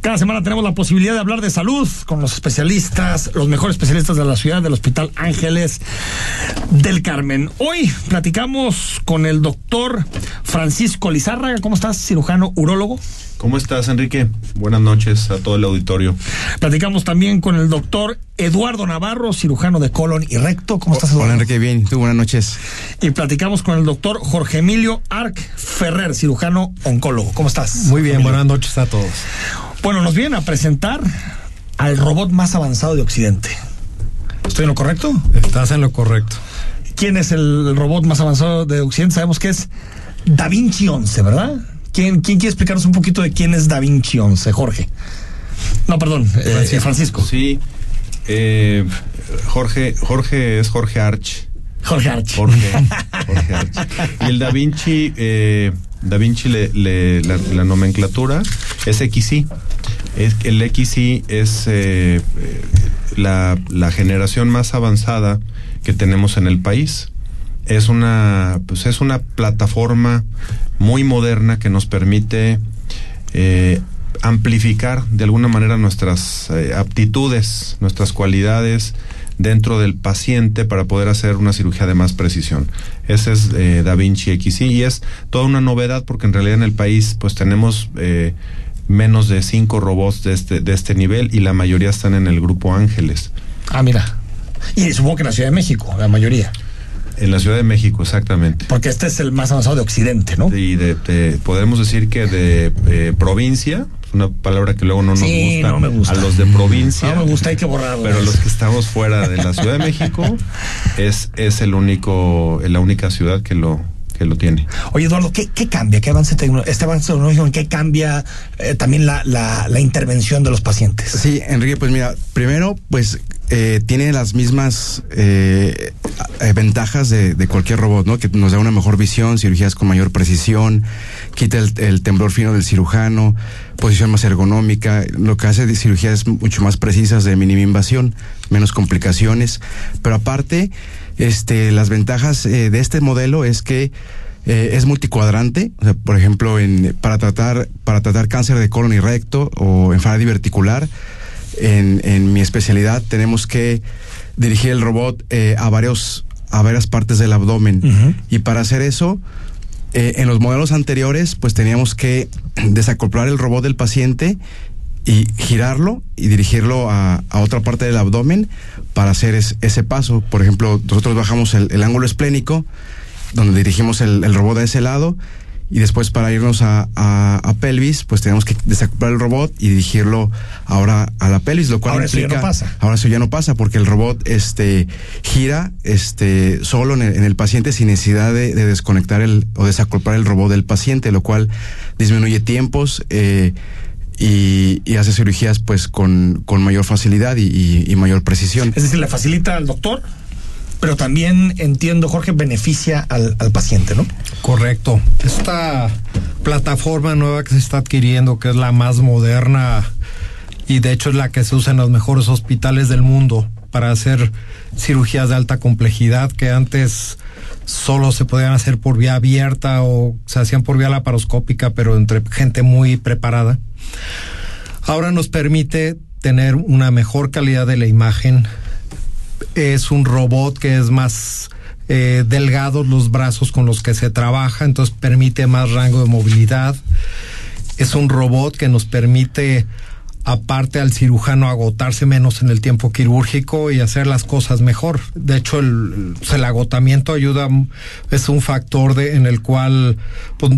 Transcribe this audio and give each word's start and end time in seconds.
Cada 0.00 0.16
semana 0.16 0.42
tenemos 0.42 0.64
la 0.64 0.72
posibilidad 0.72 1.12
de 1.12 1.18
hablar 1.18 1.42
de 1.42 1.50
salud 1.50 1.86
con 2.06 2.22
los 2.22 2.32
especialistas, 2.32 3.30
los 3.34 3.48
mejores 3.48 3.74
especialistas 3.74 4.16
de 4.16 4.24
la 4.24 4.34
ciudad 4.34 4.62
del 4.62 4.72
Hospital 4.72 5.10
Ángeles 5.14 5.82
del 6.70 7.02
Carmen. 7.02 7.50
Hoy 7.58 7.92
platicamos 8.08 9.02
con 9.04 9.26
el 9.26 9.42
doctor 9.42 10.06
Francisco 10.42 11.10
Lizárraga. 11.10 11.58
¿Cómo 11.60 11.74
estás, 11.74 11.98
cirujano 11.98 12.52
urólogo? 12.56 12.98
¿Cómo 13.36 13.58
estás, 13.58 13.88
Enrique? 13.88 14.26
Buenas 14.54 14.80
noches 14.80 15.30
a 15.30 15.38
todo 15.38 15.56
el 15.56 15.64
auditorio. 15.64 16.16
Platicamos 16.60 17.04
también 17.04 17.42
con 17.42 17.56
el 17.56 17.68
doctor 17.68 18.18
Eduardo 18.38 18.86
Navarro, 18.86 19.34
cirujano 19.34 19.80
de 19.80 19.90
colon 19.90 20.24
y 20.28 20.38
recto. 20.38 20.78
¿Cómo 20.78 20.94
estás, 20.94 21.10
Eduardo? 21.10 21.26
Hola, 21.26 21.34
Enrique, 21.34 21.58
bien. 21.58 21.84
Tú, 21.84 21.98
buenas 21.98 22.16
noches. 22.16 22.58
Y 23.02 23.10
platicamos 23.10 23.62
con 23.62 23.78
el 23.78 23.84
doctor 23.84 24.18
Jorge 24.20 24.58
Emilio 24.58 25.02
Arc 25.10 25.38
Ferrer, 25.56 26.14
cirujano 26.14 26.74
oncólogo. 26.84 27.32
¿Cómo 27.32 27.48
estás? 27.48 27.84
Muy 27.86 28.00
bien, 28.00 28.22
buenas 28.22 28.46
noches 28.46 28.78
a 28.78 28.86
todos. 28.86 29.10
Bueno, 29.82 30.02
nos 30.02 30.14
vienen 30.14 30.34
a 30.34 30.42
presentar 30.42 31.00
al 31.78 31.96
robot 31.96 32.30
más 32.30 32.54
avanzado 32.54 32.94
de 32.96 33.02
Occidente. 33.02 33.48
¿Estoy 34.46 34.64
en 34.64 34.68
lo 34.68 34.74
correcto? 34.74 35.12
Estás 35.34 35.70
en 35.70 35.80
lo 35.80 35.90
correcto. 35.90 36.36
¿Quién 36.96 37.16
es 37.16 37.32
el 37.32 37.74
robot 37.76 38.04
más 38.04 38.20
avanzado 38.20 38.66
de 38.66 38.80
Occidente? 38.80 39.14
Sabemos 39.14 39.38
que 39.38 39.48
es 39.48 39.68
Da 40.26 40.48
Vinci 40.48 40.88
11, 40.88 41.22
¿verdad? 41.22 41.56
¿Quién, 41.92 42.20
¿Quién 42.20 42.38
quiere 42.38 42.50
explicarnos 42.50 42.84
un 42.84 42.92
poquito 42.92 43.22
de 43.22 43.32
quién 43.32 43.54
es 43.54 43.68
Da 43.68 43.80
Vinci 43.80 44.18
11, 44.18 44.52
Jorge? 44.52 44.88
No, 45.88 45.98
perdón, 45.98 46.22
eh, 46.36 46.42
Francisco. 46.42 46.80
Francisco. 46.82 47.24
Sí. 47.24 47.58
Eh, 48.28 48.86
Jorge, 49.46 49.94
Jorge 49.98 50.60
es 50.60 50.68
Jorge 50.68 51.00
Arch. 51.00 51.48
Jorge 51.82 52.10
Arch. 52.10 52.36
Jorge, 52.36 52.86
Jorge 53.26 53.54
Arch. 53.54 53.76
Y 54.20 54.24
el 54.26 54.38
Da 54.38 54.50
Vinci, 54.50 55.14
eh, 55.16 55.72
Da 56.02 56.16
Vinci, 56.18 56.48
le, 56.48 56.70
le- 56.72 57.22
la, 57.22 57.36
la 57.54 57.64
nomenclatura 57.64 58.42
es 58.86 58.98
XY. 58.98 59.46
Es, 60.16 60.34
el 60.44 60.68
XY 60.70 61.24
es 61.28 61.64
eh, 61.66 62.20
la, 63.16 63.58
la 63.68 63.92
generación 63.92 64.48
más 64.48 64.74
avanzada 64.74 65.40
que 65.84 65.92
tenemos 65.92 66.36
en 66.36 66.46
el 66.46 66.60
país. 66.60 67.08
Es 67.66 67.88
una, 67.88 68.60
pues 68.66 68.86
es 68.86 69.00
una 69.00 69.18
plataforma 69.20 70.24
muy 70.78 71.04
moderna 71.04 71.58
que 71.58 71.70
nos 71.70 71.86
permite 71.86 72.58
eh, 73.34 73.80
amplificar 74.22 75.04
de 75.06 75.24
alguna 75.24 75.48
manera 75.48 75.76
nuestras 75.76 76.48
eh, 76.50 76.72
aptitudes, 76.74 77.76
nuestras 77.80 78.12
cualidades 78.12 78.94
dentro 79.42 79.78
del 79.78 79.94
paciente 79.94 80.64
para 80.66 80.84
poder 80.84 81.08
hacer 81.08 81.36
una 81.36 81.52
cirugía 81.52 81.86
de 81.86 81.94
más 81.94 82.12
precisión. 82.12 82.68
Ese 83.08 83.32
es 83.32 83.50
eh, 83.56 83.82
Da 83.82 83.94
Vinci 83.94 84.38
XY 84.38 84.66
y 84.66 84.82
es 84.82 85.02
toda 85.30 85.44
una 85.44 85.60
novedad 85.60 86.04
porque 86.04 86.26
en 86.26 86.32
realidad 86.34 86.56
en 86.56 86.62
el 86.62 86.72
país 86.72 87.16
pues 87.18 87.34
tenemos 87.34 87.88
eh, 87.96 88.34
menos 88.86 89.28
de 89.28 89.42
cinco 89.42 89.80
robots 89.80 90.22
de 90.24 90.32
este, 90.34 90.60
de 90.60 90.72
este 90.74 90.94
nivel 90.94 91.34
y 91.34 91.40
la 91.40 91.52
mayoría 91.54 91.88
están 91.90 92.14
en 92.14 92.26
el 92.26 92.40
grupo 92.40 92.74
Ángeles. 92.74 93.30
Ah, 93.70 93.82
mira. 93.82 94.18
Y 94.76 94.92
supongo 94.92 95.16
que 95.16 95.22
en 95.22 95.26
la 95.26 95.32
Ciudad 95.32 95.48
de 95.48 95.54
México, 95.54 95.94
la 95.98 96.08
mayoría. 96.08 96.52
En 97.16 97.30
la 97.30 97.38
Ciudad 97.38 97.56
de 97.56 97.62
México, 97.62 98.02
exactamente. 98.02 98.66
Porque 98.68 98.88
este 98.90 99.06
es 99.06 99.20
el 99.20 99.32
más 99.32 99.50
avanzado 99.52 99.76
de 99.76 99.82
Occidente, 99.82 100.36
¿no? 100.36 100.54
Y 100.54 100.76
de, 100.76 100.94
de- 100.96 101.38
podemos 101.42 101.78
decir 101.78 102.08
que 102.08 102.26
de 102.26 102.72
eh, 102.88 103.12
provincia, 103.18 103.86
una 104.12 104.28
palabra 104.28 104.74
que 104.74 104.84
luego 104.84 105.02
no 105.02 105.10
nos 105.12 105.20
Sí, 105.20 105.54
gusta, 105.54 105.68
no 105.68 105.80
me 105.80 105.88
gusta. 105.88 106.14
a 106.14 106.16
los 106.16 106.36
de 106.36 106.46
provincia. 106.46 107.14
No 107.14 107.24
me 107.24 107.30
gusta, 107.30 107.50
hay 107.50 107.56
que 107.56 107.64
borrarlo. 107.66 108.02
Pero 108.02 108.20
los 108.22 108.36
que 108.36 108.48
estamos 108.48 108.86
fuera 108.88 109.28
de 109.28 109.36
la 109.38 109.52
Ciudad 109.54 109.72
de 109.72 109.78
México 109.78 110.24
es, 110.98 111.30
es 111.36 111.60
el 111.60 111.74
único, 111.74 112.60
la 112.66 112.80
única 112.80 113.10
ciudad 113.10 113.42
que 113.42 113.54
lo, 113.54 113.80
que 114.18 114.24
lo 114.24 114.36
tiene. 114.36 114.66
Oye, 114.92 115.06
Eduardo, 115.06 115.32
¿qué, 115.32 115.46
qué 115.46 115.68
cambia? 115.68 116.00
¿Qué 116.00 116.10
avance 116.10 116.34
tecnológico? 116.34 116.70
Este 116.70 116.84
avance 116.84 117.06
tecnológico, 117.12 117.46
¿en 117.46 117.52
qué 117.52 117.68
cambia 117.68 118.24
eh, 118.58 118.74
también 118.74 119.06
la, 119.06 119.22
la, 119.24 119.68
la 119.68 119.80
intervención 119.80 120.42
de 120.42 120.50
los 120.50 120.60
pacientes? 120.60 121.10
Sí, 121.12 121.40
Enrique, 121.46 121.76
pues 121.76 121.90
mira, 121.92 122.14
primero, 122.32 122.76
pues 122.90 123.18
eh, 123.50 123.80
tiene 123.84 124.12
las 124.12 124.34
mismas 124.34 125.02
eh, 125.10 125.92
eh, 126.40 126.52
ventajas 126.54 127.08
de, 127.08 127.34
de 127.34 127.48
cualquier 127.48 127.80
robot, 127.80 128.06
¿no? 128.06 128.18
Que 128.18 128.28
nos 128.28 128.52
da 128.52 128.58
una 128.58 128.70
mejor 128.70 128.96
visión, 128.96 129.38
cirugías 129.38 129.74
con 129.74 129.88
mayor 129.88 130.12
precisión, 130.12 130.84
quita 131.34 131.58
el, 131.58 131.72
el 131.78 132.02
temblor 132.02 132.30
fino 132.30 132.52
del 132.52 132.64
cirujano, 132.64 133.34
posición 133.76 134.10
más 134.10 134.22
ergonómica, 134.24 135.04
lo 135.18 135.36
que 135.36 135.48
hace 135.48 135.66
de 135.66 135.74
cirugías 135.74 136.26
mucho 136.26 136.62
más 136.62 136.76
precisas 136.76 137.24
de 137.24 137.34
mínima 137.34 137.60
invasión, 137.60 138.14
menos 138.50 138.72
complicaciones. 138.72 139.60
Pero 140.02 140.14
aparte, 140.14 140.70
este, 141.18 141.72
las 141.72 141.88
ventajas 141.88 142.46
eh, 142.46 142.70
de 142.70 142.78
este 142.78 143.00
modelo 143.00 143.44
es 143.44 143.62
que 143.62 143.90
eh, 144.46 144.70
es 144.72 144.86
multicuadrante, 144.86 145.72
o 145.78 145.84
sea, 145.84 145.94
por 145.94 146.16
ejemplo, 146.16 146.58
en, 146.58 146.96
para 147.00 147.18
tratar 147.18 147.68
para 147.84 148.00
tratar 148.00 148.28
cáncer 148.28 148.58
de 148.58 148.70
colon 148.70 148.92
y 148.92 149.00
recto 149.00 149.50
o 149.56 149.92
enfermedad 149.92 150.18
diverticular, 150.20 150.88
en, 151.60 152.00
en 152.04 152.32
mi 152.32 152.40
especialidad 152.40 153.02
tenemos 153.08 153.46
que 153.46 153.82
dirigir 154.36 154.70
el 154.72 154.80
robot 154.80 155.22
eh, 155.30 155.54
a 155.58 155.68
varios 155.70 156.24
a 156.50 156.62
varias 156.62 156.86
partes 156.86 157.18
del 157.18 157.32
abdomen 157.32 158.16
y 158.28 158.40
para 158.40 158.60
hacer 158.60 158.82
eso 158.82 159.20
eh, 159.92 160.14
en 160.16 160.26
los 160.28 160.40
modelos 160.40 160.72
anteriores 160.72 161.34
pues 161.36 161.54
teníamos 161.54 161.94
que 161.94 162.28
desacoplar 162.64 163.28
el 163.28 163.38
robot 163.38 163.62
del 163.62 163.76
paciente 163.76 164.36
y 165.04 165.26
girarlo 165.38 166.02
y 166.16 166.28
dirigirlo 166.28 166.90
a, 166.90 167.22
a 167.30 167.40
otra 167.40 167.60
parte 167.60 167.84
del 167.86 167.96
abdomen 167.96 168.48
para 168.94 169.10
hacer 169.12 169.34
es- 169.34 169.56
ese 169.62 169.82
paso. 169.82 170.20
Por 170.20 170.42
ejemplo, 170.42 170.80
nosotros 170.88 171.14
bajamos 171.16 171.54
el, 171.54 171.68
el 171.72 171.82
ángulo 171.82 172.04
esplénico, 172.04 172.66
donde 173.32 173.56
dirigimos 173.56 174.00
el, 174.02 174.22
el 174.24 174.34
robot 174.34 174.58
a 174.58 174.62
ese 174.62 174.80
lado, 174.82 175.16
y 175.70 175.78
después 175.78 176.10
para 176.10 176.32
irnos 176.32 176.62
a, 176.62 176.88
a- 176.96 177.40
a 177.44 177.54
pelvis, 177.54 178.02
pues 178.04 178.20
tenemos 178.22 178.44
que 178.44 178.56
desacoplar 178.64 179.12
el 179.12 179.20
robot 179.20 179.52
y 179.58 179.68
dirigirlo 179.68 180.30
ahora 180.64 181.12
a 181.20 181.28
la 181.28 181.38
pelvis, 181.38 181.70
lo 181.70 181.80
cual 181.80 181.94
Ahora 181.94 182.06
eso 182.06 182.16
ya 182.16 182.22
implica- 182.24 182.40
no 182.40 182.46
pasa. 182.48 182.76
Ahora 182.80 182.96
eso 182.96 183.06
ya 183.08 183.18
no 183.20 183.30
pasa 183.30 183.54
porque 183.54 183.78
el 183.78 183.86
robot 183.86 184.26
este 184.28 184.88
gira 185.22 185.70
este 185.84 186.64
solo 186.64 186.94
en 186.94 187.02
el, 187.02 187.14
en 187.16 187.22
el 187.24 187.36
paciente 187.36 187.72
sin 187.72 187.86
necesidad 187.86 188.34
de, 188.34 188.54
de 188.54 188.66
desconectar 188.66 189.20
el 189.20 189.46
o 189.54 189.64
desacoplar 189.64 190.16
el 190.16 190.24
robot 190.24 190.50
del 190.50 190.64
paciente, 190.64 191.12
lo 191.12 191.20
cual 191.20 191.48
disminuye 191.98 192.40
tiempos 192.40 193.04
eh, 193.10 193.52
y, 194.18 194.82
y 194.84 194.96
hace 194.96 195.12
cirugías 195.12 195.60
pues 195.60 195.88
con, 195.88 196.42
con 196.44 196.62
mayor 196.62 196.84
facilidad 196.84 197.36
y, 197.36 197.42
y- 197.46 197.84
y 197.86 197.96
mayor 197.96 198.22
precisión. 198.22 198.72
Es 198.76 198.82
decir, 198.82 198.98
le 198.98 199.06
facilita 199.06 199.56
al 199.56 199.66
doctor, 199.66 200.02
pero 200.80 200.96
también 200.96 201.54
entiendo, 201.58 202.08
Jorge, 202.08 202.32
beneficia 202.32 203.06
al, 203.08 203.36
al 203.38 203.50
paciente, 203.50 203.94
¿no? 203.94 204.06
Correcto. 204.42 205.00
Esta 205.24 205.90
plataforma 206.42 207.14
nueva 207.14 207.44
que 207.44 207.50
se 207.50 207.58
está 207.58 207.78
adquiriendo, 207.78 208.38
que 208.38 208.50
es 208.50 208.56
la 208.56 208.72
más 208.72 208.98
moderna 208.98 209.84
y 210.66 210.78
de 210.78 210.92
hecho 210.92 211.10
es 211.10 211.16
la 211.16 211.30
que 211.30 211.44
se 211.44 211.56
usa 211.56 211.72
en 211.72 211.78
los 211.78 211.90
mejores 211.90 212.28
hospitales 212.28 212.88
del 212.88 213.02
mundo 213.02 213.50
para 213.70 213.90
hacer 213.90 214.32
cirugías 214.76 215.28
de 215.28 215.36
alta 215.36 215.58
complejidad 215.58 216.30
que 216.30 216.50
antes 216.50 217.18
solo 217.64 218.12
se 218.12 218.24
podían 218.24 218.52
hacer 218.52 218.78
por 218.78 218.96
vía 218.96 219.14
abierta 219.14 219.82
o 219.82 220.16
se 220.26 220.40
hacían 220.40 220.62
por 220.62 220.76
vía 220.76 220.88
laparoscópica, 220.88 221.70
pero 221.70 221.96
entre 221.96 222.22
gente 222.30 222.62
muy 222.62 222.96
preparada. 222.96 223.58
Ahora 224.82 225.12
nos 225.12 225.28
permite 225.28 225.96
tener 226.20 226.54
una 226.54 226.90
mejor 226.90 227.30
calidad 227.30 227.66
de 227.66 227.76
la 227.76 227.86
imagen. 227.86 228.46
Es 229.54 229.90
un 229.90 230.04
robot 230.04 230.58
que 230.58 230.76
es 230.76 230.90
más 230.90 231.50
eh, 231.92 232.24
delgados 232.24 232.86
los 232.86 233.10
brazos 233.10 233.50
con 233.50 233.66
los 233.66 233.82
que 233.82 233.94
se 233.94 234.10
trabaja, 234.10 234.64
entonces 234.64 234.94
permite 234.98 235.48
más 235.48 235.72
rango 235.72 236.00
de 236.00 236.08
movilidad. 236.08 236.76
Es 237.78 237.96
un 237.96 238.08
robot 238.08 238.56
que 238.56 238.68
nos 238.68 238.84
permite, 238.84 239.66
aparte 240.22 240.78
al 240.78 240.92
cirujano, 240.92 241.48
agotarse 241.48 242.06
menos 242.06 242.42
en 242.42 242.50
el 242.50 242.60
tiempo 242.60 242.92
quirúrgico 242.92 243.72
y 243.72 243.80
hacer 243.80 244.06
las 244.06 244.22
cosas 244.22 244.60
mejor. 244.60 245.00
De 245.16 245.38
hecho, 245.38 245.58
el, 245.58 246.14
el 246.32 246.44
agotamiento 246.44 247.12
ayuda, 247.12 247.48
es 248.12 248.28
un 248.28 248.40
factor 248.40 248.94
de, 248.94 249.16
en 249.16 249.26
el 249.26 249.42
cual 249.42 249.96
pues, 250.38 250.52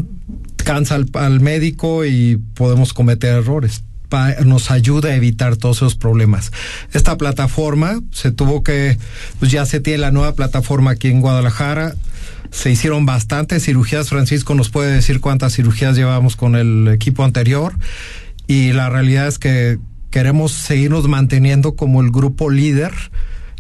cansa 0.57 0.97
al, 0.97 1.09
al 1.15 1.41
médico 1.41 2.05
y 2.05 2.37
podemos 2.55 2.93
cometer 2.93 3.37
errores 3.37 3.83
nos 4.45 4.71
ayuda 4.71 5.11
a 5.11 5.15
evitar 5.17 5.57
todos 5.57 5.79
esos 5.79 5.95
problemas. 5.95 6.53
Esta 6.93 7.17
plataforma 7.17 8.01
se 8.11 8.31
tuvo 8.33 8.63
que, 8.63 8.99
pues 9.39 9.51
ya 9.51 9.67
se 9.67 9.81
tiene 9.81 9.99
la 9.99 10.11
nueva 10.11 10.35
plataforma 10.35 10.93
aquí 10.93 11.09
en 11.09 11.21
Guadalajara. 11.21 11.95
Se 12.51 12.71
hicieron 12.71 13.07
bastantes 13.07 13.65
cirugías. 13.65 14.09
Francisco 14.09 14.55
nos 14.55 14.71
puede 14.71 14.93
decir 14.93 15.21
cuántas 15.21 15.55
cirugías 15.55 15.97
llevamos 15.97 16.37
con 16.37 16.57
el 16.57 16.89
equipo 16.89 17.25
anterior. 17.25 17.75
Y 18.47 18.73
la 18.73 18.91
realidad 18.91 19.29
es 19.29 19.39
que 19.39 19.79
queremos 20.11 20.53
seguirnos 20.53 21.09
manteniendo 21.09 21.75
como 21.75 22.03
el 22.03 22.11
grupo 22.11 22.51
líder 22.51 22.93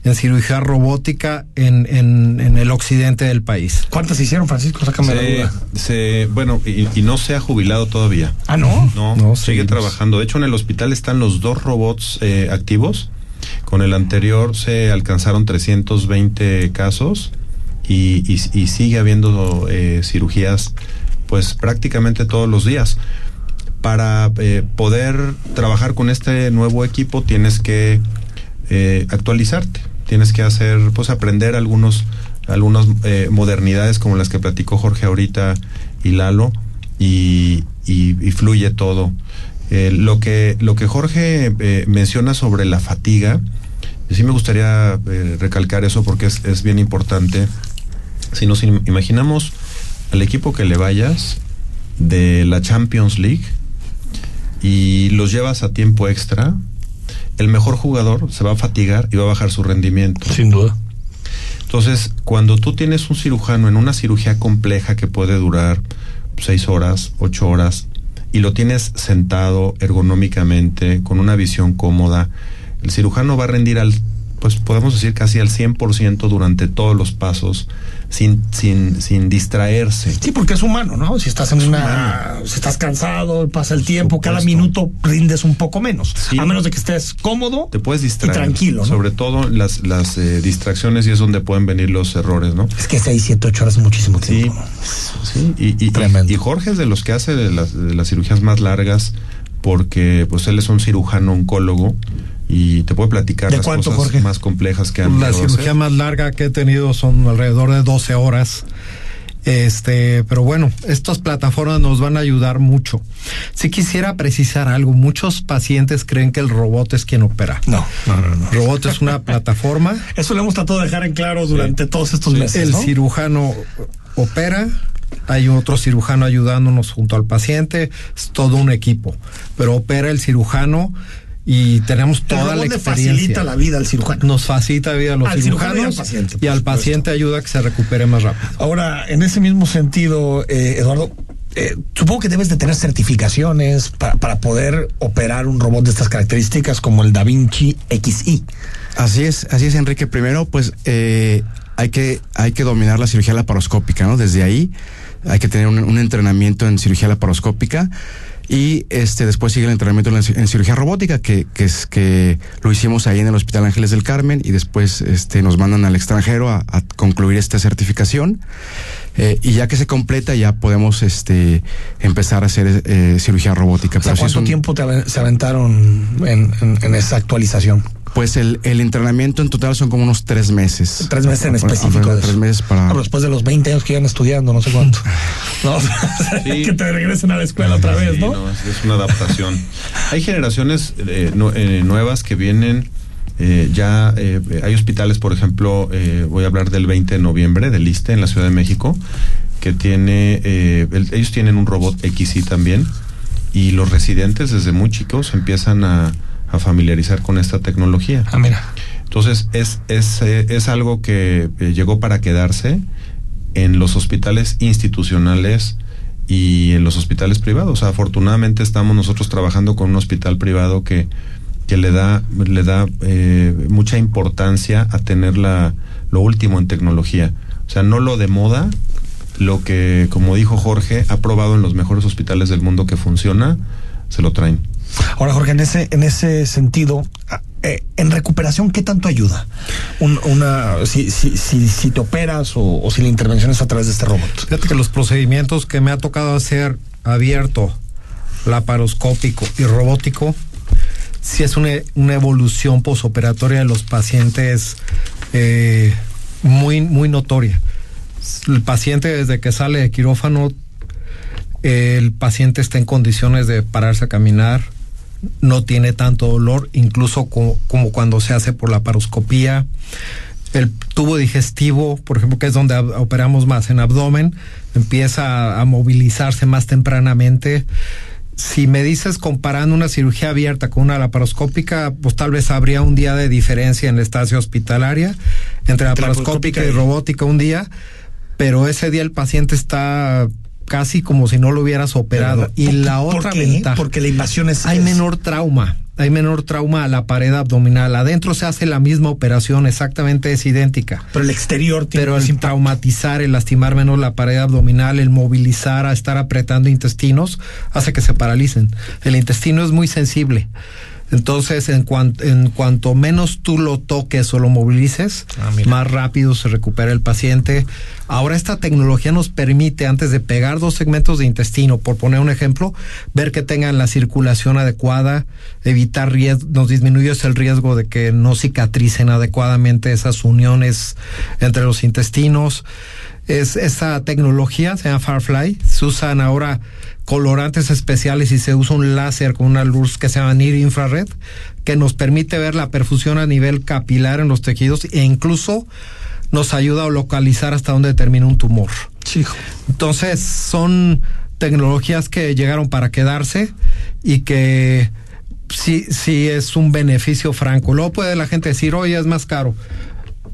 en 0.04 0.14
cirugía 0.16 0.58
robótica 0.60 1.46
en, 1.54 1.87
en, 1.88 2.40
en 2.40 2.58
el 2.58 2.70
occidente 2.72 3.25
del 3.25 3.43
país. 3.43 3.84
¿Cuántas 3.90 4.19
hicieron, 4.20 4.49
Francisco? 4.49 4.84
Sácame 4.84 5.14
la 5.14 5.22
duda. 5.22 5.52
se- 5.75 6.26
bueno, 6.32 6.60
y, 6.64 6.88
y 6.99 7.02
no 7.02 7.19
se 7.19 7.34
ha 7.37 7.40
jubilado 7.40 7.87
todavía. 7.87 8.32
Ah, 8.49 8.56
¿no? 8.56 8.90
No, 8.96 9.14
No, 9.16 9.37
sigue 9.37 9.46
seguimos. 9.58 9.66
trabajando. 9.69 10.19
De 10.19 10.25
hecho, 10.25 10.38
en 10.38 10.44
el 10.44 10.54
hospital 10.54 10.93
están 10.93 11.19
los 11.20 11.40
dos 11.40 11.62
robots 11.62 12.19
eh, 12.20 12.49
activos. 12.50 13.10
Con 13.64 13.82
el 13.82 13.93
anterior 13.94 14.56
se 14.56 14.90
alcanzaron 14.90 15.46
320 15.46 16.70
casos 16.72 17.32
y, 17.87 18.25
y- 18.32 18.40
y 18.52 18.66
sigue 18.69 18.99
habiendo 18.99 19.66
eh, 19.70 20.00
cirugías 20.04 20.75
pues 21.26 21.54
prácticamente 21.54 22.25
todos 22.25 22.49
los 22.49 22.64
días. 22.64 22.99
para 23.81 24.31
eh, 24.38 24.62
poder 24.76 25.16
trabajar 25.54 25.94
con 25.94 26.08
este 26.10 26.50
nuevo 26.52 26.84
equipo 26.84 27.22
tienes 27.22 27.58
que 27.58 28.00
eh, 28.70 29.06
actualizarte, 29.10 29.81
tienes 30.12 30.35
que 30.35 30.43
hacer, 30.43 30.79
pues 30.93 31.09
aprender 31.09 31.55
algunos, 31.56 32.05
algunas 32.47 32.87
eh, 33.03 33.29
modernidades 33.31 33.99
como 33.99 34.14
las 34.19 34.29
que 34.29 34.38
platicó 34.38 34.76
Jorge 34.76 35.06
ahorita 35.06 35.55
y 36.05 36.11
Lalo 36.11 36.53
y, 36.99 37.64
fluye 38.37 38.69
todo. 38.73 39.11
Eh, 39.70 39.91
lo 39.91 40.20
que 40.20 40.59
lo 40.61 40.75
que 40.75 40.87
Jorge 40.87 41.50
eh, 41.59 41.85
menciona 41.88 42.35
sobre 42.35 42.67
la 42.67 42.79
fatiga, 42.79 43.41
sí 44.11 44.23
me 44.23 44.32
gustaría 44.32 45.00
recalcar 45.38 45.82
eso 45.87 46.03
porque 46.05 46.26
es, 46.26 46.44
es 46.44 46.62
bien 46.62 46.79
importante. 46.79 47.49
Si 48.32 48.44
nos 48.44 48.62
im- 48.64 48.82
imaginamos 48.87 49.55
al 50.12 50.20
equipo 50.20 50.53
que 50.53 50.67
le 50.67 50.76
vayas 50.76 51.38
de 51.99 52.44
la 52.44 52.61
Champions 52.61 53.19
League 53.19 53.47
y 54.62 55.09
los 55.09 55.32
llevas 55.32 55.62
a 55.62 55.73
tiempo 55.73 56.06
extra, 56.06 56.55
el 57.42 57.48
mejor 57.48 57.76
jugador 57.76 58.32
se 58.32 58.44
va 58.44 58.52
a 58.52 58.56
fatigar 58.56 59.08
y 59.12 59.16
va 59.16 59.24
a 59.24 59.26
bajar 59.26 59.50
su 59.50 59.62
rendimiento. 59.62 60.32
Sin 60.32 60.50
duda. 60.50 60.76
Entonces, 61.62 62.12
cuando 62.24 62.56
tú 62.56 62.74
tienes 62.74 63.08
un 63.10 63.16
cirujano 63.16 63.68
en 63.68 63.76
una 63.76 63.92
cirugía 63.92 64.38
compleja 64.38 64.94
que 64.94 65.06
puede 65.06 65.36
durar 65.36 65.80
seis 66.38 66.68
horas, 66.68 67.12
ocho 67.18 67.48
horas, 67.48 67.88
y 68.32 68.40
lo 68.40 68.52
tienes 68.52 68.92
sentado 68.94 69.74
ergonómicamente, 69.80 71.02
con 71.02 71.20
una 71.20 71.36
visión 71.36 71.74
cómoda, 71.74 72.28
el 72.82 72.90
cirujano 72.90 73.36
va 73.36 73.44
a 73.44 73.48
rendir 73.48 73.78
al, 73.78 73.92
pues 74.42 74.56
podemos 74.56 74.92
decir 74.92 75.14
casi 75.14 75.38
al 75.38 75.48
100% 75.48 76.28
durante 76.28 76.66
todos 76.66 76.96
los 76.96 77.12
pasos, 77.12 77.68
sin, 78.08 78.42
sin, 78.50 79.00
sin 79.00 79.28
distraerse. 79.28 80.12
Sí, 80.20 80.32
porque 80.32 80.54
es 80.54 80.64
humano, 80.64 80.96
¿no? 80.96 81.16
Si 81.20 81.28
estás 81.28 81.52
en 81.52 81.62
una. 81.62 82.40
Si 82.44 82.56
estás 82.56 82.76
cansado, 82.76 83.48
pasa 83.48 83.74
el 83.74 83.84
tiempo, 83.84 84.20
cada 84.20 84.40
minuto 84.40 84.90
rindes 85.04 85.44
un 85.44 85.54
poco 85.54 85.80
menos. 85.80 86.12
Sí. 86.28 86.40
A 86.40 86.44
menos 86.44 86.64
de 86.64 86.70
que 86.70 86.78
estés 86.78 87.14
cómodo. 87.14 87.68
Te 87.70 87.78
puedes 87.78 88.02
distraer. 88.02 88.34
Y 88.34 88.38
tranquilo, 88.38 88.82
¿no? 88.82 88.88
Sobre 88.88 89.12
todo 89.12 89.48
las, 89.48 89.86
las 89.86 90.18
eh, 90.18 90.42
distracciones 90.42 91.06
y 91.06 91.12
es 91.12 91.20
donde 91.20 91.40
pueden 91.40 91.64
venir 91.64 91.88
los 91.90 92.16
errores, 92.16 92.56
¿no? 92.56 92.66
Es 92.76 92.88
que 92.88 92.98
6, 92.98 93.22
7, 93.24 93.46
8 93.46 93.62
horas 93.62 93.76
es 93.76 93.82
muchísimo 93.84 94.18
tiempo. 94.18 94.60
sí, 95.22 95.54
y, 95.56 95.84
y- 95.86 95.90
Tremendo. 95.92 96.32
y 96.32 96.36
Jorge 96.36 96.72
es 96.72 96.78
de 96.78 96.86
los 96.86 97.04
que 97.04 97.12
hace 97.12 97.36
de 97.36 97.52
las, 97.52 97.72
de 97.74 97.94
las 97.94 98.08
cirugías 98.08 98.42
más 98.42 98.58
largas 98.58 99.14
porque 99.60 100.26
pues 100.28 100.48
él 100.48 100.58
es 100.58 100.68
un 100.68 100.80
cirujano 100.80 101.32
oncólogo 101.32 101.94
y 102.54 102.82
te 102.82 102.94
puede 102.94 103.08
platicar 103.08 103.50
¿De 103.50 103.56
las 103.56 103.64
cuánto, 103.64 103.90
cosas 103.90 104.04
Jorge? 104.04 104.20
más 104.20 104.38
complejas 104.38 104.93
que 104.93 105.00
han 105.02 105.19
La 105.20 105.32
cirugía 105.32 105.60
hacer. 105.60 105.75
más 105.75 105.90
larga 105.90 106.32
que 106.32 106.44
he 106.44 106.50
tenido 106.50 106.93
son 106.93 107.26
alrededor 107.26 107.72
de 107.72 107.82
12 107.82 108.14
horas. 108.14 108.66
Este, 109.46 110.22
pero 110.25 110.43
bueno, 110.43 110.70
estas 110.87 111.19
plataformas 111.19 111.81
nos 111.81 111.99
van 111.99 112.19
a 112.19 112.20
ayudar 112.20 112.58
mucho. 112.58 113.00
Si 113.54 113.70
quisiera 113.70 114.16
precisar 114.16 114.69
algo, 114.69 114.93
muchos 114.93 115.40
pacientes 115.40 116.04
creen 116.04 116.31
que 116.31 116.40
el 116.40 116.50
robot 116.50 116.93
es 116.93 117.06
quien 117.06 117.22
opera. 117.22 117.58
No, 117.66 117.84
no, 118.06 118.16
no, 118.20 118.37
no. 118.37 118.50
El 118.50 118.56
robot 118.58 118.84
es 118.84 119.00
una 119.00 119.22
plataforma. 119.22 119.96
Eso 120.16 120.34
lo 120.34 120.43
hemos 120.43 120.52
tratado 120.52 120.78
de 120.81 120.84
dejar 120.84 121.04
en 121.04 121.14
claro 121.14 121.46
durante 121.46 121.87
todos 121.87 122.12
estos 122.12 122.34
meses. 122.34 122.62
El 122.62 122.72
¿no? 122.72 122.82
cirujano 122.82 123.54
opera, 124.14 124.69
hay 125.26 125.49
otro 125.49 125.78
cirujano 125.78 126.26
ayudándonos 126.26 126.93
junto 126.93 127.16
al 127.16 127.25
paciente, 127.25 127.90
es 128.14 128.31
todo 128.31 128.56
un 128.56 128.70
equipo, 128.70 129.16
pero 129.56 129.75
opera 129.75 130.10
el 130.10 130.20
cirujano 130.20 130.93
y 131.44 131.80
tenemos 131.80 132.22
toda 132.22 132.54
la 132.54 132.64
experiencia. 132.64 133.12
facilita 133.12 133.44
la 133.44 133.56
vida 133.56 133.76
al 133.78 133.86
cirujano. 133.86 134.24
Nos 134.24 134.44
facilita 134.44 134.92
la 134.92 134.98
vida 134.98 135.14
a 135.14 135.16
los 135.16 135.28
Al 135.28 135.42
cirujano 135.42 135.74
y 135.74 135.84
al 135.84 135.92
cirujanos 135.92 135.96
paciente, 135.96 136.36
y 136.40 136.46
al 136.46 136.58
supuesto. 136.58 136.64
paciente 136.64 137.10
ayuda 137.10 137.38
a 137.38 137.42
que 137.42 137.48
se 137.48 137.62
recupere 137.62 138.06
más 138.06 138.22
rápido. 138.22 138.48
Ahora, 138.58 139.04
en 139.08 139.22
ese 139.22 139.40
mismo 139.40 139.66
sentido, 139.66 140.44
eh, 140.48 140.76
Eduardo, 140.78 141.10
eh, 141.54 141.76
supongo 141.94 142.20
que 142.20 142.28
debes 142.28 142.48
de 142.48 142.56
tener 142.56 142.74
certificaciones 142.74 143.90
para, 143.90 144.14
para 144.14 144.40
poder 144.40 144.88
operar 145.00 145.46
un 145.46 145.58
robot 145.58 145.84
de 145.84 145.90
estas 145.90 146.08
características 146.08 146.80
como 146.80 147.02
el 147.02 147.12
Da 147.12 147.24
Vinci 147.24 147.76
XI. 147.90 148.44
Así 148.96 149.24
es, 149.24 149.46
así 149.50 149.66
es, 149.66 149.74
Enrique. 149.74 150.06
Primero, 150.06 150.44
pues 150.46 150.72
eh, 150.84 151.42
hay 151.76 151.88
que 151.88 152.20
hay 152.34 152.52
que 152.52 152.62
dominar 152.62 152.98
la 152.98 153.06
cirugía 153.06 153.34
laparoscópica, 153.34 154.06
¿no? 154.06 154.16
Desde 154.16 154.42
ahí 154.44 154.70
hay 155.24 155.38
que 155.38 155.48
tener 155.48 155.66
un, 155.66 155.78
un 155.78 155.98
entrenamiento 155.98 156.66
en 156.68 156.78
cirugía 156.78 157.08
laparoscópica 157.08 157.90
y 158.48 158.86
este 158.90 159.26
después 159.26 159.52
sigue 159.52 159.66
el 159.66 159.72
entrenamiento 159.72 160.10
en, 160.16 160.48
cirugía 160.48 160.74
robótica 160.74 161.18
que, 161.18 161.46
que 161.54 161.64
es 161.64 161.86
que 161.86 162.38
lo 162.62 162.72
hicimos 162.72 163.06
ahí 163.06 163.20
en 163.20 163.26
el 163.28 163.34
Hospital 163.34 163.64
Ángeles 163.64 163.90
del 163.90 164.02
Carmen 164.02 164.40
y 164.44 164.50
después 164.50 165.00
este 165.00 165.42
nos 165.42 165.58
mandan 165.58 165.84
al 165.84 165.96
extranjero 165.96 166.48
a 166.50 166.64
concluir 166.96 167.38
esta 167.38 167.58
certificación 167.58 168.40
Eh, 169.17 169.38
y 169.43 169.53
ya 169.53 169.69
que 169.69 169.76
se 169.76 169.87
completa 169.87 170.35
ya 170.35 170.53
podemos 170.53 171.03
este 171.03 171.62
empezar 172.00 172.43
a 172.44 172.47
hacer 172.47 172.82
eh, 172.87 173.19
cirugía 173.20 173.55
robótica. 173.55 173.99
O 173.99 174.03
sea, 174.03 174.14
sí 174.17 174.20
¿cuánto 174.20 174.38
un- 174.38 174.44
tiempo 174.47 174.75
te 174.75 174.82
se 175.09 175.20
aventaron 175.20 176.06
en, 176.26 176.53
en- 176.61 176.79
en 176.82 176.94
esa 176.94 177.17
actualización? 177.17 177.85
Pues 178.14 178.37
el, 178.37 178.61
el 178.62 178.81
entrenamiento 178.82 179.41
en 179.41 179.49
total 179.49 179.75
son 179.75 179.88
como 179.88 180.03
unos 180.03 180.25
tres 180.26 180.50
meses. 180.50 181.06
Tres 181.09 181.25
meses 181.25 181.47
en 181.47 181.55
específico. 181.56 182.14
Tres 182.20 182.37
meses 182.37 182.61
para. 182.61 182.85
Ah, 182.85 182.88
pero 182.88 183.00
después 183.00 183.23
de 183.23 183.31
los 183.31 183.43
20 183.43 183.70
años 183.70 183.85
que 183.85 183.94
iban 183.94 184.05
estudiando, 184.05 184.53
no 184.53 184.61
sé 184.62 184.70
cuánto. 184.70 184.99
No, 185.64 185.79
Sí. 185.81 186.62
que 186.64 186.73
te 186.73 186.93
regresen 186.93 187.31
a 187.31 187.37
la 187.37 187.44
escuela 187.44 187.76
otra 187.76 187.94
vez, 187.94 188.14
Sí, 188.14 188.20
¿no? 188.20 188.50
es, 188.50 188.64
es 188.67 188.85
una 188.85 188.94
adaptación. 188.94 189.59
Hay 190.11 190.20
generaciones 190.23 190.93
eh, 191.06 191.31
nu- 191.35 191.53
eh, 191.55 191.82
nuevas 191.85 192.23
que 192.23 192.35
vienen 192.35 192.91
eh, 193.44 193.70
ya, 193.74 194.14
eh, 194.16 194.40
hay 194.62 194.74
hospitales, 194.74 195.18
por 195.18 195.32
ejemplo, 195.32 195.88
eh, 195.92 196.26
voy 196.30 196.44
a 196.44 196.46
hablar 196.46 196.70
del 196.70 196.86
20 196.86 197.16
de 197.16 197.20
noviembre 197.20 197.70
del 197.70 197.88
ISTE 197.88 198.12
en 198.12 198.20
la 198.20 198.28
Ciudad 198.28 198.46
de 198.46 198.54
México, 198.54 198.96
que 199.60 199.72
tiene, 199.72 200.40
eh, 200.44 200.86
el- 200.92 201.12
ellos 201.12 201.32
tienen 201.32 201.56
un 201.56 201.66
robot 201.66 201.96
XI 202.00 202.42
también 202.42 202.86
y 203.52 203.72
los 203.72 203.90
residentes 203.90 204.50
desde 204.52 204.70
muy 204.72 204.90
chicos 204.90 205.34
empiezan 205.34 205.82
a, 205.84 206.12
a 206.48 206.58
familiarizar 206.58 207.20
con 207.22 207.36
esta 207.38 207.58
tecnología. 207.58 208.24
Ah, 208.30 208.38
mira. 208.38 208.62
Entonces 209.04 209.48
es, 209.52 209.80
es, 209.88 210.22
es 210.22 210.68
algo 210.68 211.02
que 211.02 211.50
llegó 211.74 211.98
para 212.00 212.20
quedarse 212.20 212.80
en 213.54 213.78
los 213.78 213.96
hospitales 213.96 214.56
institucionales 214.60 215.76
y 216.28 216.72
en 216.72 216.84
los 216.84 216.96
hospitales 216.96 217.38
privados. 217.38 217.82
Afortunadamente 217.82 218.62
estamos 218.62 218.94
nosotros 218.96 219.28
trabajando 219.28 219.76
con 219.76 219.90
un 219.90 219.96
hospital 219.96 220.38
privado 220.38 220.82
que, 220.84 221.08
que 221.67 221.76
le 221.76 221.91
da, 221.91 222.23
le 222.37 222.62
da 222.62 222.87
eh, 223.00 223.55
mucha 223.69 223.99
importancia 223.99 224.87
a 224.91 224.99
tener 224.99 225.38
la, 225.38 225.75
lo 226.11 226.20
último 226.20 226.59
en 226.59 226.67
tecnología. 226.69 227.32
O 227.67 227.70
sea, 227.70 227.82
no 227.82 228.00
lo 228.00 228.17
de 228.17 228.29
moda, 228.29 228.69
lo 229.38 229.64
que, 229.64 230.09
como 230.11 230.35
dijo 230.37 230.56
Jorge, 230.56 231.05
ha 231.09 231.17
probado 231.19 231.55
en 231.55 231.62
los 231.62 231.75
mejores 231.75 232.05
hospitales 232.05 232.49
del 232.49 232.61
mundo 232.61 232.85
que 232.87 232.97
funciona, 232.97 233.56
se 234.09 234.20
lo 234.23 234.32
traen. 234.32 234.59
Ahora, 235.17 235.32
Jorge, 235.32 235.53
en 235.53 235.61
ese, 235.61 235.88
en 235.91 236.03
ese 236.03 236.44
sentido, 236.47 237.07
ah, 237.31 237.40
eh, 237.62 237.83
en 237.97 238.11
recuperación, 238.11 238.71
¿qué 238.71 238.83
tanto 238.83 239.09
ayuda? 239.09 239.47
Un- 240.00 240.21
una, 240.25 240.85
si, 240.85 241.11
si, 241.11 241.38
si, 241.38 241.66
si 241.69 241.90
te 241.90 242.00
operas 242.00 242.57
o, 242.57 242.83
o 242.83 242.90
si 242.90 243.00
la 243.00 243.09
intervención 243.09 243.50
es 243.50 243.62
a 243.62 243.66
través 243.66 243.87
de 243.87 243.92
este 243.92 244.04
robot. 244.04 244.28
Fíjate 244.49 244.69
que 244.69 244.75
los 244.75 244.90
procedimientos 244.90 245.64
que 245.64 245.81
me 245.81 245.92
ha 245.92 245.97
tocado 245.97 246.35
hacer 246.37 246.76
abierto, 247.04 247.73
laparoscópico 248.45 249.47
y 249.59 249.64
robótico, 249.64 250.35
sí 251.23 251.43
es 251.43 251.57
una, 251.57 251.71
una 251.95 252.14
evolución 252.14 252.83
posoperatoria 252.83 253.61
de 253.61 253.64
los 253.64 253.83
pacientes 253.83 254.76
eh, 255.33 255.95
muy, 256.43 256.81
muy 256.83 257.09
notoria. 257.09 257.61
El 258.47 258.61
paciente 258.62 259.09
desde 259.09 259.41
que 259.41 259.50
sale 259.52 259.79
de 259.81 259.91
quirófano, 259.91 260.50
el 261.62 262.12
paciente 262.12 262.61
está 262.61 262.79
en 262.79 262.85
condiciones 262.85 263.47
de 263.47 263.62
pararse 263.62 264.05
a 264.05 264.09
caminar, 264.09 264.62
no 265.41 265.64
tiene 265.64 265.93
tanto 265.93 266.26
dolor, 266.26 266.69
incluso 266.73 267.26
co- 267.26 267.57
como 267.69 267.93
cuando 267.93 268.21
se 268.21 268.35
hace 268.35 268.52
por 268.52 268.71
la 268.71 268.81
paroscopía. 268.81 269.67
El 270.52 270.71
tubo 270.95 271.17
digestivo, 271.17 271.97
por 271.97 272.19
ejemplo, 272.19 272.38
que 272.38 272.47
es 272.47 272.52
donde 272.52 272.76
operamos 272.76 273.47
más 273.47 273.71
en 273.71 273.79
abdomen, 273.81 274.35
empieza 274.75 275.61
a 275.61 275.64
movilizarse 275.64 276.45
más 276.47 276.67
tempranamente. 276.67 277.64
Si 278.36 278.66
me 278.66 278.82
dices 278.82 279.18
comparando 279.18 279.74
una 279.74 279.88
cirugía 279.88 280.30
abierta 280.30 280.70
con 280.70 280.84
una 280.84 280.98
laparoscópica, 280.98 281.92
pues 282.00 282.16
tal 282.16 282.30
vez 282.30 282.50
habría 282.50 282.80
un 282.82 282.94
día 282.94 283.14
de 283.14 283.28
diferencia 283.28 283.88
en 283.88 283.96
la 283.96 284.02
estancia 284.02 284.38
hospitalaria 284.38 285.14
entre 285.66 285.86
laparoscópica 285.86 286.64
y 286.64 286.70
robótica 286.70 287.24
un 287.26 287.36
día, 287.38 287.68
pero 288.38 288.66
ese 288.68 288.90
día 288.90 289.02
el 289.02 289.12
paciente 289.12 289.54
está 289.54 290.28
casi 290.66 291.02
como 291.02 291.28
si 291.28 291.38
no 291.38 291.52
lo 291.52 291.60
hubieras 291.60 291.94
operado. 291.96 292.50
Y 292.56 292.66
¿Por- 292.66 292.74
la 292.74 293.00
otra 293.00 293.30
qué? 293.30 293.40
ventaja. 293.40 293.76
Porque 293.76 294.00
la 294.00 294.08
invasión 294.08 294.48
es. 294.48 294.64
Hay 294.64 294.78
es- 294.78 294.84
menor 294.84 295.18
trauma. 295.18 295.76
Hay 295.99 296.08
menor 296.08 296.42
trauma 296.42 296.84
a 296.84 296.88
la 296.88 297.06
pared 297.06 297.34
abdominal. 297.34 297.94
Adentro 297.94 298.34
se 298.34 298.46
hace 298.46 298.64
la 298.64 298.80
misma 298.80 299.11
operación, 299.11 299.66
exactamente 299.66 300.32
es 300.32 300.46
idéntica. 300.46 301.04
Pero 301.12 301.25
el 301.25 301.30
exterior 301.30 301.84
tiene 301.87 302.06
Pero 302.06 302.16
el 302.16 302.22
impacto. 302.22 302.40
traumatizar, 302.49 303.20
el 303.20 303.32
lastimar 303.32 303.75
menos 303.75 303.99
la 303.99 304.14
pared 304.14 304.38
abdominal, 304.38 304.99
el 304.99 305.11
movilizar, 305.11 305.84
a 305.84 305.92
estar 305.92 306.16
apretando 306.16 306.70
intestinos, 306.70 307.38
hace 307.72 307.92
que 307.92 308.00
se 308.00 308.14
paralicen. 308.14 308.70
El 309.02 309.16
intestino 309.16 309.62
es 309.62 309.70
muy 309.70 309.87
sensible. 309.87 310.49
Entonces, 311.12 311.69
en, 311.69 311.87
en 312.21 312.50
cuanto 312.50 312.95
menos 312.95 313.40
tú 313.42 313.59
lo 313.59 313.78
toques 313.78 314.33
o 314.33 314.38
lo 314.38 314.49
movilices, 314.49 315.26
ah, 315.38 315.50
más 315.66 315.90
rápido 315.90 316.35
se 316.35 316.49
recupera 316.49 316.90
el 316.90 317.02
paciente. 317.02 317.66
Ahora 318.09 318.35
esta 318.35 318.57
tecnología 318.57 319.12
nos 319.12 319.28
permite, 319.28 319.87
antes 319.87 320.11
de 320.11 320.21
pegar 320.21 320.59
dos 320.59 320.75
segmentos 320.75 321.19
de 321.19 321.26
intestino, 321.26 321.78
por 321.78 321.97
poner 321.97 322.21
un 322.21 322.31
ejemplo, 322.31 322.73
ver 323.12 323.31
que 323.31 323.42
tengan 323.42 323.76
la 323.76 323.87
circulación 323.87 324.57
adecuada, 324.57 325.26
evitar 325.64 326.11
riesgo, 326.11 326.49
nos 326.50 326.69
disminuye 326.69 327.12
el 327.23 327.35
riesgo 327.35 327.76
de 327.76 327.87
que 327.87 328.11
no 328.11 328.35
cicatricen 328.35 329.11
adecuadamente 329.11 329.92
esas 329.92 330.25
uniones 330.25 330.97
entre 331.40 331.62
los 331.62 331.85
intestinos. 331.85 332.64
Es, 333.29 333.57
esta 333.57 334.05
tecnología 334.05 334.76
se 334.76 334.88
llama 334.88 335.00
Firefly, 335.00 335.59
se 335.64 335.85
usan 335.85 336.21
ahora 336.21 336.61
colorantes 337.05 337.71
especiales 337.71 338.33
y 338.33 338.38
se 338.38 338.55
usa 338.55 338.76
un 338.76 338.97
láser 338.97 339.35
con 339.35 339.47
una 339.47 339.64
luz 339.64 339.99
que 339.99 340.09
se 340.09 340.19
llama 340.19 340.35
NIR 340.35 340.57
infrared 340.57 341.09
que 341.64 341.76
nos 341.76 341.95
permite 341.95 342.38
ver 342.38 342.55
la 342.55 342.71
perfusión 342.71 343.19
a 343.19 343.26
nivel 343.26 343.64
capilar 343.64 344.21
en 344.21 344.29
los 344.29 344.43
tejidos 344.43 344.87
e 344.91 345.02
incluso 345.02 345.67
nos 346.31 346.55
ayuda 346.55 346.85
a 346.85 346.91
localizar 346.91 347.55
hasta 347.55 347.73
dónde 347.73 347.95
termina 347.95 348.26
un 348.26 348.38
tumor. 348.38 348.71
Entonces 349.69 350.21
son 350.21 351.02
tecnologías 351.38 352.09
que 352.09 352.35
llegaron 352.35 352.69
para 352.69 352.91
quedarse 352.91 353.52
y 354.02 354.21
que 354.21 354.91
sí, 355.50 355.87
sí 355.91 356.29
es 356.29 356.57
un 356.57 356.73
beneficio 356.73 357.33
franco. 357.33 357.75
Luego 357.75 357.93
puede 357.93 358.17
la 358.17 358.26
gente 358.26 358.49
decir, 358.49 358.75
oye, 358.75 358.99
es 358.99 359.07
más 359.07 359.26
caro. 359.26 359.55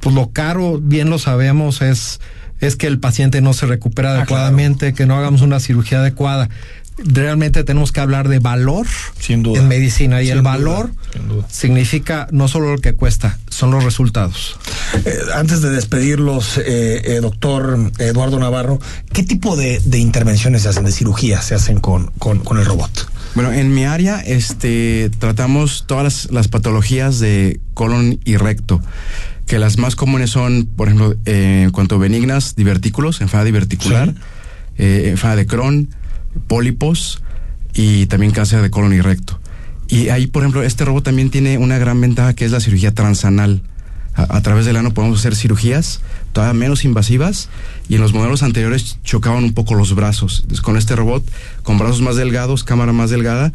Pues 0.00 0.14
lo 0.14 0.30
caro, 0.30 0.78
bien 0.80 1.11
lo 1.11 1.18
sabemos, 1.18 1.83
es 1.83 2.21
es 2.60 2.76
que 2.76 2.86
el 2.86 2.98
paciente 2.98 3.40
no 3.40 3.52
se 3.52 3.66
recupera 3.66 4.12
ah, 4.12 4.16
adecuadamente, 4.18 4.92
que 4.94 5.06
no 5.06 5.16
hagamos 5.16 5.42
una 5.42 5.60
cirugía 5.60 6.00
adecuada. 6.00 6.48
Realmente 6.98 7.62
tenemos 7.62 7.92
que 7.92 8.00
hablar 8.00 8.28
de 8.28 8.40
valor 8.40 8.86
en 9.28 9.68
medicina 9.68 10.20
y 10.20 10.30
el 10.30 10.42
valor 10.42 10.90
significa 11.48 12.26
no 12.32 12.48
solo 12.48 12.74
lo 12.74 12.80
que 12.80 12.94
cuesta, 12.94 13.38
son 13.50 13.70
los 13.70 13.84
resultados. 13.84 14.58
Eh, 15.04 15.16
antes 15.34 15.62
de 15.62 15.70
despedirlos, 15.70 16.58
eh, 16.58 17.02
eh, 17.04 17.20
doctor 17.20 17.92
Eduardo 17.98 18.40
Navarro, 18.40 18.80
¿qué 19.12 19.22
tipo 19.22 19.56
de, 19.56 19.80
intervenciones 19.96 20.62
se 20.62 20.70
hacen, 20.70 20.84
de 20.84 20.90
cirugía 20.90 21.40
se 21.40 21.54
hacen 21.54 21.78
con, 21.78 22.08
con, 22.18 22.58
el 22.58 22.64
robot? 22.64 23.08
Bueno, 23.36 23.52
en 23.52 23.72
mi 23.72 23.84
área 23.84 24.20
este, 24.20 25.08
tratamos 25.20 25.84
todas 25.86 26.02
las, 26.02 26.30
las 26.32 26.48
patologías 26.48 27.20
de 27.20 27.60
colon 27.74 28.18
y 28.24 28.38
recto 28.38 28.80
que 29.48 29.58
las 29.58 29.78
más 29.78 29.96
comunes 29.96 30.30
son, 30.30 30.66
por 30.76 30.88
ejemplo, 30.88 31.16
eh, 31.24 31.62
en 31.64 31.70
cuanto 31.70 31.96
a 31.96 31.98
benignas, 31.98 32.54
divertículos, 32.54 33.22
enfermedad 33.22 33.46
diverticular, 33.46 34.14
eh, 34.76 35.06
enfermedad 35.08 35.38
de 35.38 35.46
Crohn, 35.46 35.88
pólipos 36.46 37.22
y 37.72 38.06
también 38.06 38.30
cáncer 38.30 38.60
de 38.60 38.70
colon 38.70 38.92
y 38.92 39.00
recto. 39.00 39.40
Y 39.88 40.10
ahí, 40.10 40.26
por 40.26 40.42
ejemplo, 40.42 40.62
este 40.62 40.84
robot 40.84 41.02
también 41.02 41.30
tiene 41.30 41.56
una 41.56 41.78
gran 41.78 41.98
ventaja 41.98 42.34
que 42.34 42.44
es 42.44 42.52
la 42.52 42.60
cirugía 42.60 42.94
transanal. 42.94 43.62
A, 44.14 44.40
través 44.42 44.66
del 44.66 44.76
ano 44.76 44.92
podemos 44.92 45.20
hacer 45.20 45.36
cirugías 45.36 46.00
todavía 46.32 46.52
menos 46.52 46.84
invasivas 46.84 47.48
y 47.88 47.94
en 47.94 48.00
los 48.00 48.12
modelos 48.12 48.42
anteriores 48.42 48.98
chocaban 49.04 49.44
un 49.44 49.54
poco 49.54 49.76
los 49.76 49.94
brazos. 49.94 50.44
con 50.60 50.76
este 50.76 50.96
robot, 50.96 51.24
con 51.62 51.78
brazos 51.78 52.02
más 52.02 52.16
delgados, 52.16 52.64
cámara 52.64 52.92
más 52.92 53.10
delgada, 53.10 53.52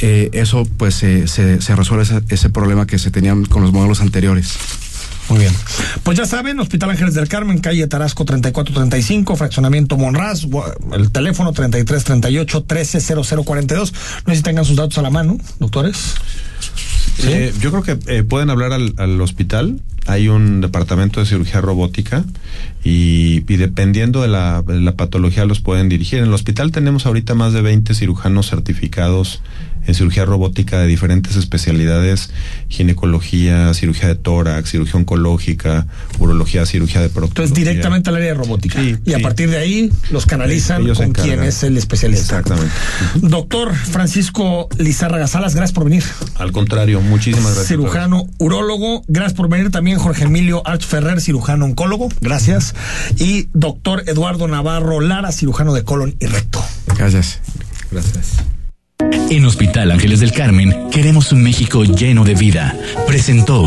eh, 0.00 0.28
eso 0.32 0.66
pues 0.76 0.96
se, 0.96 1.28
se, 1.28 1.76
resuelve 1.76 2.02
ese, 2.02 2.22
ese 2.28 2.50
problema 2.50 2.88
que 2.88 2.98
se 2.98 3.12
tenían 3.12 3.44
con 3.44 3.62
los 3.62 3.72
modelos 3.72 4.00
anteriores. 4.00 4.58
Muy 5.30 5.38
bien. 5.38 5.52
Pues 6.02 6.18
ya 6.18 6.26
saben, 6.26 6.58
Hospital 6.58 6.90
Ángeles 6.90 7.14
del 7.14 7.28
Carmen, 7.28 7.58
calle 7.60 7.86
Tarasco 7.86 8.24
3435, 8.24 9.36
fraccionamiento 9.36 9.96
Monraz, 9.96 10.44
el 10.92 11.12
teléfono 11.12 11.52
3338 11.52 12.64
130042. 12.68 13.94
No 14.26 14.32
sé 14.32 14.36
si 14.36 14.42
tengan 14.42 14.64
sus 14.64 14.76
datos 14.76 14.98
a 14.98 15.02
la 15.02 15.10
mano, 15.10 15.38
doctores. 15.60 16.16
Eh, 17.22 17.52
yo 17.60 17.70
creo 17.70 17.82
que 17.82 17.98
eh, 18.12 18.24
pueden 18.24 18.50
hablar 18.50 18.72
al, 18.72 19.20
hospital. 19.20 19.80
Hay 20.06 20.26
un 20.28 20.60
departamento 20.60 21.20
de 21.20 21.26
cirugía 21.26 21.60
robótica 21.60 22.24
y, 22.82 23.40
dependiendo 23.40 24.22
de 24.22 24.28
la, 24.28 24.62
de 24.62 24.80
la, 24.80 24.96
patología 24.96 25.44
los 25.44 25.60
pueden 25.60 25.88
dirigir. 25.88 26.18
En 26.18 26.24
el 26.24 26.34
hospital 26.34 26.72
tenemos 26.72 27.06
ahorita 27.06 27.34
más 27.34 27.52
de 27.52 27.62
20 27.62 27.94
cirujanos 27.94 28.50
certificados 28.50 29.42
en 29.86 29.94
cirugía 29.94 30.24
robótica 30.24 30.80
de 30.80 30.86
diferentes 30.86 31.36
especialidades, 31.36 32.30
ginecología, 32.68 33.72
cirugía 33.74 34.08
de 34.08 34.14
tórax, 34.14 34.70
cirugía 34.70 34.96
oncológica, 34.96 35.86
urología, 36.18 36.66
cirugía 36.66 37.00
de 37.00 37.08
proctología. 37.08 37.44
Entonces 37.44 37.66
directamente 37.66 38.10
al 38.10 38.16
área 38.16 38.28
de 38.28 38.34
robótica. 38.34 38.80
y 38.82 39.12
a 39.12 39.18
partir 39.20 39.50
de 39.50 39.58
ahí 39.58 39.92
los 40.10 40.26
canalizan 40.26 40.86
con 40.94 41.12
quien 41.12 41.42
es 41.42 41.62
el 41.62 41.76
especialista. 41.76 42.38
Exactamente. 42.38 42.72
Doctor 43.16 43.74
Francisco 43.74 44.68
Lizárraga 44.78 45.26
Salas, 45.26 45.54
gracias 45.54 45.72
por 45.72 45.84
venir. 45.84 46.04
Al 46.36 46.52
contrario, 46.52 47.00
muchísimas 47.00 47.54
gracias. 47.54 47.68
Cirujano, 47.68 48.26
urólogo, 48.38 49.02
gracias 49.08 49.34
por 49.34 49.48
venir 49.48 49.70
también 49.70 49.98
Jorge 49.98 50.24
Emilio 50.24 50.66
Arch 50.66 50.84
Ferrer, 50.84 51.20
cirujano 51.20 51.64
oncólogo, 51.64 52.08
gracias. 52.20 52.74
Y 53.16 53.48
doctor 53.52 54.04
Eduardo 54.06 54.48
Navarro 54.48 55.00
Lara, 55.00 55.32
cirujano 55.32 55.74
de 55.74 55.84
colon 55.84 56.16
y 56.20 56.26
recto. 56.26 56.62
Gracias. 56.96 57.40
Gracias. 57.90 58.59
En 59.30 59.44
Hospital 59.44 59.90
Ángeles 59.90 60.20
del 60.20 60.32
Carmen 60.32 60.90
queremos 60.90 61.32
un 61.32 61.42
México 61.42 61.84
lleno 61.84 62.24
de 62.24 62.34
vida. 62.34 62.76
Presentó 63.06 63.62